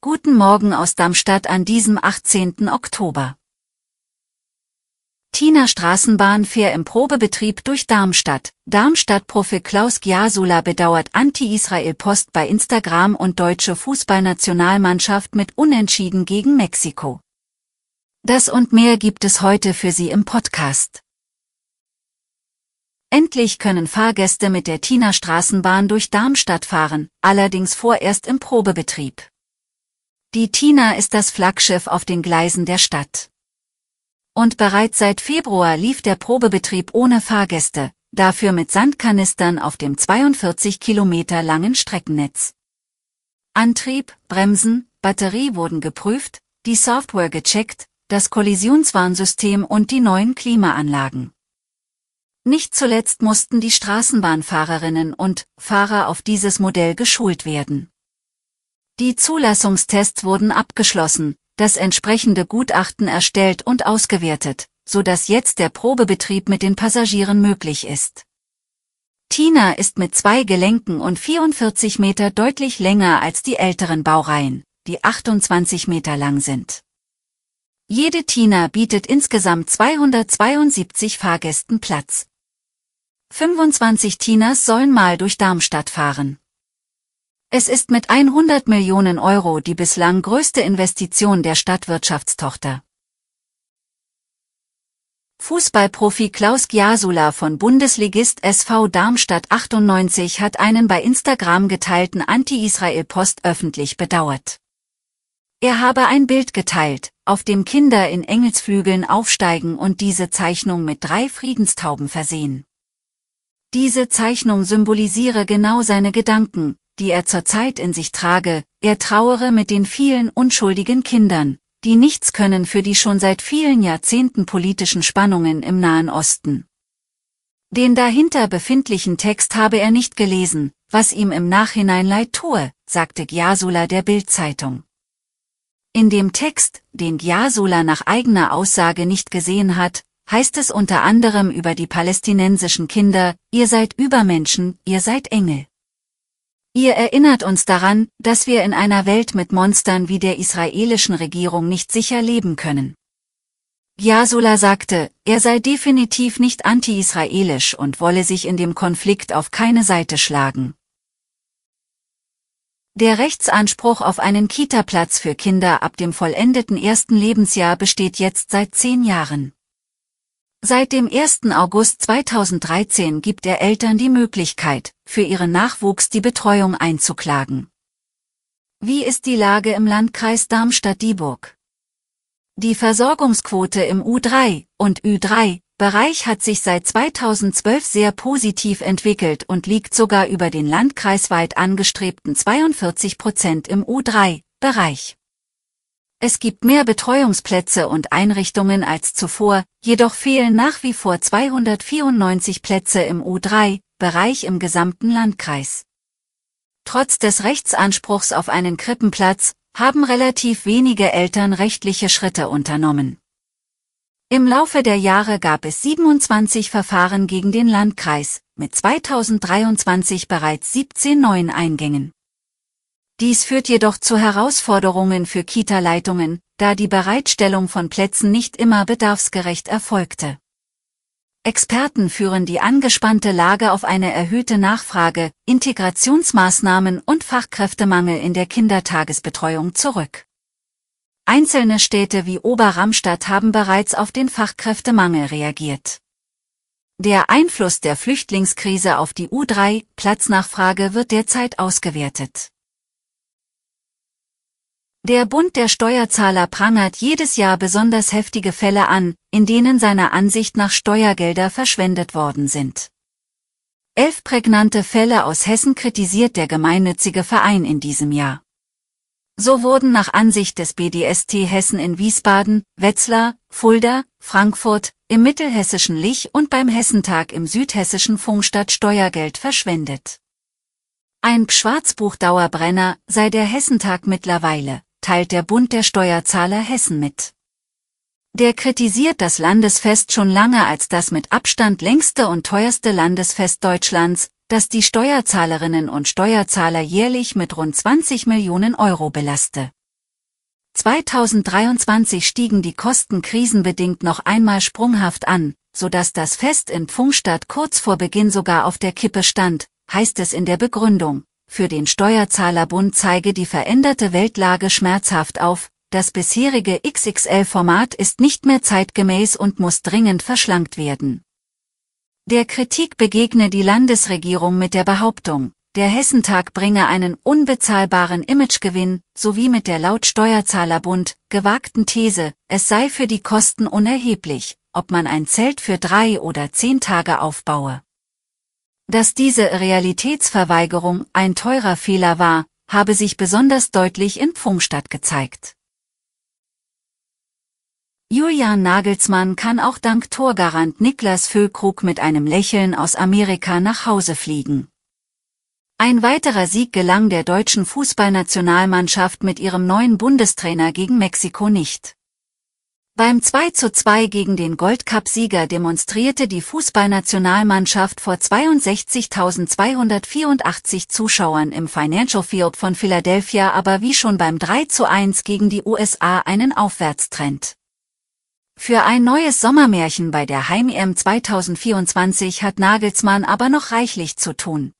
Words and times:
Guten 0.00 0.36
Morgen 0.36 0.72
aus 0.72 0.94
Darmstadt 0.94 1.48
an 1.48 1.64
diesem 1.64 1.98
18. 2.00 2.68
Oktober. 2.68 3.36
Tina 5.32 5.66
Straßenbahn 5.66 6.44
fährt 6.44 6.76
im 6.76 6.84
Probebetrieb 6.84 7.64
durch 7.64 7.88
Darmstadt. 7.88 8.50
Darmstadt-Profi 8.66 9.60
Klaus 9.60 10.00
Giasula 10.00 10.60
bedauert 10.60 11.08
Anti-Israel-Post 11.12 12.32
bei 12.32 12.46
Instagram 12.46 13.16
und 13.16 13.40
deutsche 13.40 13.74
Fußballnationalmannschaft 13.74 15.34
mit 15.34 15.58
Unentschieden 15.58 16.24
gegen 16.24 16.56
Mexiko. 16.56 17.18
Das 18.22 18.48
und 18.48 18.72
mehr 18.72 18.96
gibt 18.96 19.24
es 19.24 19.42
heute 19.42 19.74
für 19.74 19.90
Sie 19.90 20.10
im 20.10 20.24
Podcast. 20.24 21.02
Endlich 23.12 23.58
können 23.58 23.88
Fahrgäste 23.88 24.50
mit 24.50 24.68
der 24.68 24.80
Tina 24.80 25.12
Straßenbahn 25.12 25.88
durch 25.88 26.10
Darmstadt 26.10 26.64
fahren, 26.64 27.08
allerdings 27.22 27.74
vorerst 27.74 28.28
im 28.28 28.38
Probebetrieb. 28.38 29.28
Die 30.32 30.52
Tina 30.52 30.92
ist 30.92 31.12
das 31.12 31.32
Flaggschiff 31.32 31.88
auf 31.88 32.04
den 32.04 32.22
Gleisen 32.22 32.66
der 32.66 32.78
Stadt. 32.78 33.30
Und 34.32 34.58
bereits 34.58 34.98
seit 34.98 35.20
Februar 35.20 35.76
lief 35.76 36.02
der 36.02 36.14
Probebetrieb 36.14 36.90
ohne 36.94 37.20
Fahrgäste, 37.20 37.90
dafür 38.12 38.52
mit 38.52 38.70
Sandkanistern 38.70 39.58
auf 39.58 39.76
dem 39.76 39.98
42 39.98 40.78
Kilometer 40.78 41.42
langen 41.42 41.74
Streckennetz. 41.74 42.54
Antrieb, 43.54 44.16
Bremsen, 44.28 44.88
Batterie 45.02 45.56
wurden 45.56 45.80
geprüft, 45.80 46.38
die 46.64 46.76
Software 46.76 47.28
gecheckt, 47.28 47.88
das 48.06 48.30
Kollisionswarnsystem 48.30 49.64
und 49.64 49.90
die 49.90 50.00
neuen 50.00 50.36
Klimaanlagen. 50.36 51.32
Nicht 52.44 52.74
zuletzt 52.74 53.20
mussten 53.20 53.60
die 53.60 53.70
Straßenbahnfahrerinnen 53.70 55.12
und 55.12 55.44
Fahrer 55.58 56.08
auf 56.08 56.22
dieses 56.22 56.58
Modell 56.58 56.94
geschult 56.94 57.44
werden. 57.44 57.90
Die 58.98 59.14
Zulassungstests 59.14 60.24
wurden 60.24 60.50
abgeschlossen, 60.50 61.36
das 61.56 61.76
entsprechende 61.76 62.46
Gutachten 62.46 63.08
erstellt 63.08 63.62
und 63.66 63.84
ausgewertet, 63.84 64.66
so 64.88 65.02
dass 65.02 65.28
jetzt 65.28 65.58
der 65.58 65.68
Probebetrieb 65.68 66.48
mit 66.48 66.62
den 66.62 66.76
Passagieren 66.76 67.42
möglich 67.42 67.86
ist. 67.86 68.24
Tina 69.28 69.72
ist 69.72 69.98
mit 69.98 70.14
zwei 70.14 70.42
Gelenken 70.42 71.00
und 71.00 71.18
44 71.18 71.98
Meter 71.98 72.30
deutlich 72.30 72.78
länger 72.78 73.20
als 73.22 73.42
die 73.42 73.56
älteren 73.56 74.02
Baureihen, 74.02 74.64
die 74.86 75.04
28 75.04 75.88
Meter 75.88 76.16
lang 76.16 76.40
sind. 76.40 76.80
Jede 77.86 78.24
Tina 78.24 78.68
bietet 78.68 79.06
insgesamt 79.06 79.68
272 79.68 81.18
Fahrgästen 81.18 81.80
Platz. 81.80 82.29
25 83.32 84.18
Tinas 84.18 84.66
sollen 84.66 84.90
mal 84.90 85.16
durch 85.16 85.38
Darmstadt 85.38 85.88
fahren. 85.88 86.38
Es 87.50 87.68
ist 87.68 87.90
mit 87.90 88.10
100 88.10 88.68
Millionen 88.68 89.18
Euro 89.18 89.60
die 89.60 89.74
bislang 89.74 90.22
größte 90.22 90.60
Investition 90.60 91.42
der 91.42 91.54
Stadtwirtschaftstochter. 91.54 92.82
Fußballprofi 95.42 96.28
Klaus 96.28 96.68
Giasula 96.68 97.32
von 97.32 97.56
Bundesligist 97.56 98.44
SV 98.44 98.88
Darmstadt 98.88 99.46
98 99.50 100.40
hat 100.40 100.60
einen 100.60 100.86
bei 100.86 101.02
Instagram 101.02 101.68
geteilten 101.68 102.20
Anti-Israel-Post 102.20 103.44
öffentlich 103.44 103.96
bedauert. 103.96 104.60
Er 105.60 105.80
habe 105.80 106.06
ein 106.06 106.26
Bild 106.26 106.52
geteilt, 106.52 107.10
auf 107.24 107.42
dem 107.42 107.64
Kinder 107.64 108.08
in 108.10 108.22
Engelsflügeln 108.22 109.04
aufsteigen 109.04 109.78
und 109.78 110.00
diese 110.00 110.30
Zeichnung 110.30 110.84
mit 110.84 110.98
drei 111.02 111.28
Friedenstauben 111.28 112.08
versehen. 112.08 112.64
Diese 113.72 114.08
Zeichnung 114.08 114.64
symbolisiere 114.64 115.46
genau 115.46 115.82
seine 115.82 116.10
Gedanken, 116.10 116.76
die 116.98 117.10
er 117.10 117.24
zurzeit 117.24 117.78
in 117.78 117.92
sich 117.92 118.10
trage, 118.10 118.64
er 118.80 118.98
trauere 118.98 119.52
mit 119.52 119.70
den 119.70 119.86
vielen 119.86 120.28
unschuldigen 120.28 121.04
Kindern, 121.04 121.56
die 121.84 121.94
nichts 121.94 122.32
können 122.32 122.66
für 122.66 122.82
die 122.82 122.96
schon 122.96 123.20
seit 123.20 123.42
vielen 123.42 123.84
Jahrzehnten 123.84 124.44
politischen 124.44 125.04
Spannungen 125.04 125.62
im 125.62 125.78
Nahen 125.78 126.10
Osten. 126.10 126.66
Den 127.70 127.94
dahinter 127.94 128.48
befindlichen 128.48 129.16
Text 129.16 129.54
habe 129.54 129.78
er 129.78 129.92
nicht 129.92 130.16
gelesen, 130.16 130.72
was 130.90 131.12
ihm 131.12 131.30
im 131.30 131.48
Nachhinein 131.48 132.06
leid 132.06 132.32
tue, 132.32 132.72
sagte 132.86 133.24
Gyasula 133.24 133.86
der 133.86 134.02
Bildzeitung. 134.02 134.82
In 135.92 136.10
dem 136.10 136.32
Text, 136.32 136.82
den 136.92 137.18
Gyasula 137.18 137.84
nach 137.84 138.02
eigener 138.06 138.52
Aussage 138.52 139.06
nicht 139.06 139.30
gesehen 139.30 139.76
hat, 139.76 140.02
heißt 140.30 140.56
es 140.58 140.70
unter 140.70 141.02
anderem 141.02 141.50
über 141.50 141.74
die 141.74 141.86
palästinensischen 141.86 142.88
Kinder, 142.88 143.34
ihr 143.50 143.66
seid 143.66 143.94
Übermenschen, 143.94 144.78
ihr 144.84 145.00
seid 145.00 145.32
Engel. 145.32 145.66
Ihr 146.72 146.92
erinnert 146.92 147.42
uns 147.42 147.64
daran, 147.64 148.08
dass 148.18 148.46
wir 148.46 148.62
in 148.62 148.72
einer 148.72 149.04
Welt 149.04 149.34
mit 149.34 149.50
Monstern 149.50 150.08
wie 150.08 150.20
der 150.20 150.38
israelischen 150.38 151.16
Regierung 151.16 151.68
nicht 151.68 151.90
sicher 151.90 152.22
leben 152.22 152.54
können. 152.54 152.94
Yasula 153.98 154.56
sagte, 154.56 155.10
er 155.24 155.40
sei 155.40 155.58
definitiv 155.58 156.38
nicht 156.38 156.64
anti-israelisch 156.64 157.74
und 157.74 158.00
wolle 158.00 158.24
sich 158.24 158.46
in 158.46 158.56
dem 158.56 158.74
Konflikt 158.74 159.32
auf 159.32 159.50
keine 159.50 159.82
Seite 159.82 160.16
schlagen. 160.16 160.74
Der 162.94 163.18
Rechtsanspruch 163.18 164.00
auf 164.00 164.18
einen 164.20 164.48
Kita-Platz 164.48 165.18
für 165.18 165.34
Kinder 165.34 165.82
ab 165.82 165.96
dem 165.96 166.12
vollendeten 166.12 166.76
ersten 166.76 167.16
Lebensjahr 167.16 167.76
besteht 167.76 168.18
jetzt 168.18 168.52
seit 168.52 168.74
zehn 168.74 169.04
Jahren. 169.04 169.52
Seit 170.62 170.92
dem 170.92 171.08
1. 171.10 171.40
August 171.52 172.02
2013 172.02 173.22
gibt 173.22 173.46
er 173.46 173.62
Eltern 173.62 173.96
die 173.96 174.10
Möglichkeit, 174.10 174.92
für 175.06 175.22
ihren 175.22 175.52
Nachwuchs 175.52 176.10
die 176.10 176.20
Betreuung 176.20 176.74
einzuklagen. 176.74 177.70
Wie 178.78 179.02
ist 179.02 179.24
die 179.24 179.36
Lage 179.36 179.72
im 179.72 179.86
Landkreis 179.86 180.48
Darmstadt-Dieburg? 180.48 181.56
Die 182.56 182.74
Versorgungsquote 182.74 183.82
im 183.82 184.02
U3 184.02 184.66
und 184.76 185.00
Ü3 185.00 185.60
Bereich 185.78 186.26
hat 186.26 186.42
sich 186.42 186.60
seit 186.60 186.86
2012 186.86 187.86
sehr 187.86 188.12
positiv 188.12 188.82
entwickelt 188.82 189.44
und 189.48 189.66
liegt 189.66 189.94
sogar 189.94 190.26
über 190.26 190.50
den 190.50 190.66
landkreisweit 190.66 191.56
angestrebten 191.56 192.36
42 192.36 193.16
Prozent 193.16 193.66
im 193.66 193.82
U3 193.82 194.42
Bereich. 194.60 195.16
Es 196.22 196.38
gibt 196.38 196.66
mehr 196.66 196.84
Betreuungsplätze 196.84 197.88
und 197.88 198.12
Einrichtungen 198.12 198.84
als 198.84 199.14
zuvor, 199.14 199.64
jedoch 199.82 200.12
fehlen 200.12 200.54
nach 200.54 200.82
wie 200.82 200.92
vor 200.92 201.18
294 201.18 202.60
Plätze 202.60 203.00
im 203.00 203.22
U3-Bereich 203.22 204.44
im 204.44 204.58
gesamten 204.58 205.10
Landkreis. 205.10 205.86
Trotz 206.84 207.18
des 207.18 207.42
Rechtsanspruchs 207.44 208.32
auf 208.32 208.50
einen 208.50 208.76
Krippenplatz 208.76 209.52
haben 209.74 210.04
relativ 210.04 210.66
wenige 210.66 211.10
Eltern 211.10 211.54
rechtliche 211.54 212.10
Schritte 212.10 212.50
unternommen. 212.50 213.16
Im 214.28 214.46
Laufe 214.46 214.82
der 214.82 214.96
Jahre 214.96 215.38
gab 215.38 215.64
es 215.64 215.80
27 215.80 216.70
Verfahren 216.70 217.28
gegen 217.28 217.50
den 217.50 217.66
Landkreis, 217.66 218.42
mit 218.56 218.74
2023 218.76 220.28
bereits 220.28 220.70
17 220.72 221.18
neuen 221.18 221.48
Eingängen. 221.48 222.12
Dies 223.20 223.44
führt 223.44 223.68
jedoch 223.68 223.98
zu 223.98 224.16
Herausforderungen 224.16 225.26
für 225.26 225.44
Kita-Leitungen, 225.44 226.40
da 226.56 226.74
die 226.74 226.88
Bereitstellung 226.88 227.68
von 227.68 227.90
Plätzen 227.90 228.30
nicht 228.30 228.56
immer 228.56 228.86
bedarfsgerecht 228.86 229.68
erfolgte. 229.68 230.38
Experten 231.42 232.08
führen 232.08 232.46
die 232.46 232.60
angespannte 232.60 233.32
Lage 233.32 233.72
auf 233.72 233.84
eine 233.84 234.10
erhöhte 234.10 234.56
Nachfrage, 234.56 235.32
Integrationsmaßnahmen 235.44 237.00
und 237.04 237.22
Fachkräftemangel 237.22 238.18
in 238.18 238.32
der 238.32 238.46
Kindertagesbetreuung 238.46 239.74
zurück. 239.74 240.24
Einzelne 241.26 241.78
Städte 241.78 242.24
wie 242.24 242.38
Oberramstadt 242.38 243.28
haben 243.28 243.52
bereits 243.52 243.94
auf 243.94 244.12
den 244.12 244.30
Fachkräftemangel 244.30 245.26
reagiert. 245.26 245.98
Der 246.98 247.28
Einfluss 247.28 247.80
der 247.80 247.96
Flüchtlingskrise 247.96 248.96
auf 248.96 249.12
die 249.12 249.28
U3-Platznachfrage 249.28 250.94
wird 250.94 251.10
derzeit 251.10 251.58
ausgewertet. 251.58 252.50
Der 255.02 255.24
Bund 255.24 255.56
der 255.56 255.68
Steuerzahler 255.68 256.46
prangert 256.46 256.96
jedes 256.96 257.36
Jahr 257.36 257.56
besonders 257.56 258.12
heftige 258.12 258.52
Fälle 258.52 258.88
an, 258.88 259.14
in 259.30 259.46
denen 259.46 259.78
seiner 259.78 260.12
Ansicht 260.12 260.58
nach 260.58 260.70
Steuergelder 260.70 261.48
verschwendet 261.48 262.14
worden 262.14 262.48
sind. 262.48 262.90
Elf 263.94 264.22
prägnante 264.22 264.84
Fälle 264.84 265.24
aus 265.24 265.46
Hessen 265.46 265.74
kritisiert 265.74 266.36
der 266.36 266.48
gemeinnützige 266.48 267.24
Verein 267.24 267.64
in 267.64 267.80
diesem 267.80 268.12
Jahr. 268.12 268.42
So 269.38 269.62
wurden 269.62 269.90
nach 269.90 270.12
Ansicht 270.12 270.58
des 270.58 270.74
BDST 270.74 271.32
Hessen 271.32 271.78
in 271.78 271.96
Wiesbaden, 271.96 272.62
Wetzlar, 272.76 273.36
Fulda, 273.48 274.04
Frankfurt, 274.18 274.92
im 275.08 275.22
mittelhessischen 275.22 275.96
Lich 275.96 276.28
und 276.34 276.50
beim 276.50 276.68
Hessentag 276.68 277.32
im 277.32 277.46
südhessischen 277.46 278.18
Funkstadt 278.18 278.70
Steuergeld 278.70 279.38
verschwendet. 279.38 280.20
Ein 281.22 281.48
Schwarzbuchdauerbrenner 281.48 282.98
sei 283.06 283.30
der 283.30 283.44
Hessentag 283.44 284.06
mittlerweile, 284.06 284.82
teilt 285.00 285.32
der 285.32 285.42
Bund 285.42 285.72
der 285.72 285.82
Steuerzahler 285.82 286.60
Hessen 286.60 287.00
mit. 287.00 287.32
Der 288.32 288.54
kritisiert 288.54 289.20
das 289.20 289.38
Landesfest 289.38 290.12
schon 290.12 290.30
lange 290.30 290.64
als 290.64 290.88
das 290.88 291.10
mit 291.10 291.32
Abstand 291.32 291.82
längste 291.82 292.28
und 292.28 292.46
teuerste 292.46 292.92
Landesfest 292.92 293.64
Deutschlands, 293.64 294.30
das 294.46 294.68
die 294.68 294.82
Steuerzahlerinnen 294.82 295.88
und 295.88 296.08
Steuerzahler 296.08 296.80
jährlich 296.80 297.34
mit 297.34 297.56
rund 297.56 297.74
20 297.74 298.26
Millionen 298.26 298.74
Euro 298.74 299.10
belaste. 299.10 299.70
2023 300.74 302.26
stiegen 302.26 302.62
die 302.62 302.74
Kosten 302.74 303.22
krisenbedingt 303.22 304.02
noch 304.02 304.20
einmal 304.20 304.60
sprunghaft 304.60 305.26
an, 305.26 305.54
so 305.74 305.88
dass 305.88 306.12
das 306.12 306.36
Fest 306.36 306.70
in 306.70 306.88
Pfungstadt 306.88 307.48
kurz 307.48 307.80
vor 307.80 307.96
Beginn 307.96 308.30
sogar 308.30 308.64
auf 308.64 308.78
der 308.78 308.92
Kippe 308.92 309.22
stand, 309.22 309.66
heißt 309.92 310.20
es 310.20 310.32
in 310.32 310.44
der 310.44 310.56
Begründung. 310.56 311.24
Für 311.52 311.66
den 311.66 311.88
Steuerzahlerbund 311.88 312.94
zeige 312.94 313.34
die 313.34 313.44
veränderte 313.44 314.12
Weltlage 314.12 314.70
schmerzhaft 314.70 315.40
auf, 315.40 315.68
das 315.90 316.12
bisherige 316.12 316.80
XXL-Format 316.88 317.92
ist 317.92 318.20
nicht 318.20 318.46
mehr 318.46 318.62
zeitgemäß 318.62 319.34
und 319.34 319.58
muss 319.58 319.82
dringend 319.82 320.22
verschlankt 320.22 320.78
werden. 320.78 321.22
Der 322.24 322.44
Kritik 322.44 322.96
begegne 322.96 323.50
die 323.50 323.64
Landesregierung 323.64 324.58
mit 324.58 324.74
der 324.74 324.84
Behauptung, 324.84 325.50
der 325.74 325.88
Hessentag 325.88 326.54
bringe 326.54 326.86
einen 326.86 327.14
unbezahlbaren 327.24 328.22
Imagegewinn, 328.22 329.00
sowie 329.18 329.48
mit 329.48 329.66
der 329.66 329.80
laut 329.80 330.06
Steuerzahlerbund 330.06 331.16
gewagten 331.30 331.84
These, 331.84 332.32
es 332.46 332.68
sei 332.68 332.88
für 332.88 333.08
die 333.08 333.24
Kosten 333.24 333.66
unerheblich, 333.66 334.56
ob 334.72 334.92
man 334.92 335.08
ein 335.08 335.26
Zelt 335.26 335.60
für 335.60 335.78
drei 335.78 336.20
oder 336.20 336.52
zehn 336.52 336.78
Tage 336.78 337.20
aufbaue. 337.20 337.82
Dass 338.90 339.14
diese 339.14 339.60
Realitätsverweigerung 339.60 341.06
ein 341.12 341.36
teurer 341.36 341.76
Fehler 341.76 342.18
war, 342.18 342.44
habe 342.68 342.94
sich 342.94 343.16
besonders 343.16 343.70
deutlich 343.70 344.18
in 344.18 344.32
Pfungstadt 344.32 344.90
gezeigt. 344.90 345.54
Julian 348.12 348.64
Nagelsmann 348.64 349.36
kann 349.36 349.60
auch 349.60 349.78
dank 349.78 350.10
Torgarant 350.10 350.80
Niklas 350.80 351.28
Füllkrug 351.28 351.84
mit 351.84 352.00
einem 352.00 352.26
Lächeln 352.26 352.74
aus 352.74 352.96
Amerika 352.96 353.60
nach 353.60 353.86
Hause 353.86 354.16
fliegen. 354.16 354.66
Ein 355.78 356.02
weiterer 356.02 356.48
Sieg 356.48 356.72
gelang 356.72 357.10
der 357.10 357.22
deutschen 357.22 357.66
Fußballnationalmannschaft 357.66 359.22
mit 359.22 359.38
ihrem 359.38 359.68
neuen 359.68 359.98
Bundestrainer 359.98 360.72
gegen 360.72 360.98
Mexiko 360.98 361.48
nicht. 361.48 361.94
Beim 362.96 363.22
2 363.22 363.50
zu 363.50 363.70
2 363.72 364.08
gegen 364.08 364.36
den 364.36 364.58
Goldcup-Sieger 364.58 365.46
demonstrierte 365.46 366.26
die 366.28 366.42
Fußballnationalmannschaft 366.42 368.00
vor 368.00 368.14
62.284 368.14 370.88
Zuschauern 370.88 371.52
im 371.52 371.68
Financial 371.68 372.22
Field 372.22 372.56
von 372.56 372.74
Philadelphia 372.74 373.52
aber 373.52 373.80
wie 373.80 373.94
schon 373.94 374.18
beim 374.18 374.38
3 374.38 374.66
zu 374.66 374.86
1 374.86 375.24
gegen 375.24 375.48
die 375.48 375.62
USA 375.64 376.18
einen 376.18 376.54
Aufwärtstrend. 376.54 377.54
Für 378.58 378.82
ein 378.82 379.04
neues 379.04 379.40
Sommermärchen 379.40 380.10
bei 380.10 380.26
der 380.26 380.50
Heim-EM 380.50 380.94
2024 380.94 382.42
hat 382.42 382.58
Nagelsmann 382.58 383.24
aber 383.24 383.48
noch 383.48 383.72
reichlich 383.72 384.18
zu 384.18 384.36
tun. 384.36 384.74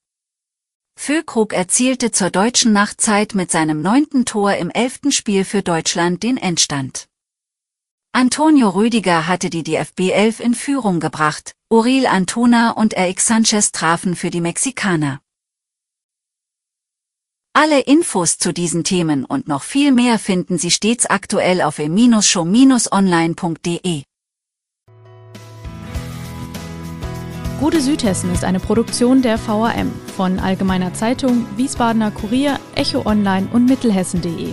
Füllkrug 0.98 1.54
erzielte 1.54 2.10
zur 2.10 2.28
deutschen 2.28 2.74
Nachtzeit 2.74 3.34
mit 3.34 3.50
seinem 3.50 3.80
neunten 3.80 4.26
Tor 4.26 4.56
im 4.56 4.68
elften 4.68 5.12
Spiel 5.12 5.46
für 5.46 5.62
Deutschland 5.62 6.22
den 6.22 6.36
Endstand. 6.36 7.09
Antonio 8.12 8.70
Rüdiger 8.70 9.28
hatte 9.28 9.50
die 9.50 9.62
DFB 9.62 10.10
11 10.10 10.40
in 10.40 10.54
Führung 10.54 10.98
gebracht, 10.98 11.54
Uriel 11.70 12.06
Antona 12.06 12.72
und 12.72 12.94
Eric 12.94 13.20
Sanchez 13.20 13.70
trafen 13.70 14.16
für 14.16 14.30
die 14.30 14.40
Mexikaner. 14.40 15.20
Alle 17.52 17.78
Infos 17.80 18.38
zu 18.38 18.52
diesen 18.52 18.82
Themen 18.82 19.24
und 19.24 19.46
noch 19.46 19.62
viel 19.62 19.92
mehr 19.92 20.18
finden 20.18 20.58
Sie 20.58 20.72
stets 20.72 21.06
aktuell 21.06 21.62
auf 21.62 21.78
e-show-online.de. 21.78 24.02
Gute 27.60 27.80
Südhessen 27.80 28.32
ist 28.32 28.42
eine 28.42 28.58
Produktion 28.58 29.22
der 29.22 29.38
VAM 29.38 29.92
von 30.16 30.40
Allgemeiner 30.40 30.92
Zeitung, 30.94 31.46
Wiesbadener 31.56 32.10
Kurier, 32.10 32.58
Echo 32.74 33.06
Online 33.06 33.46
und 33.52 33.66
Mittelhessen.de. 33.66 34.52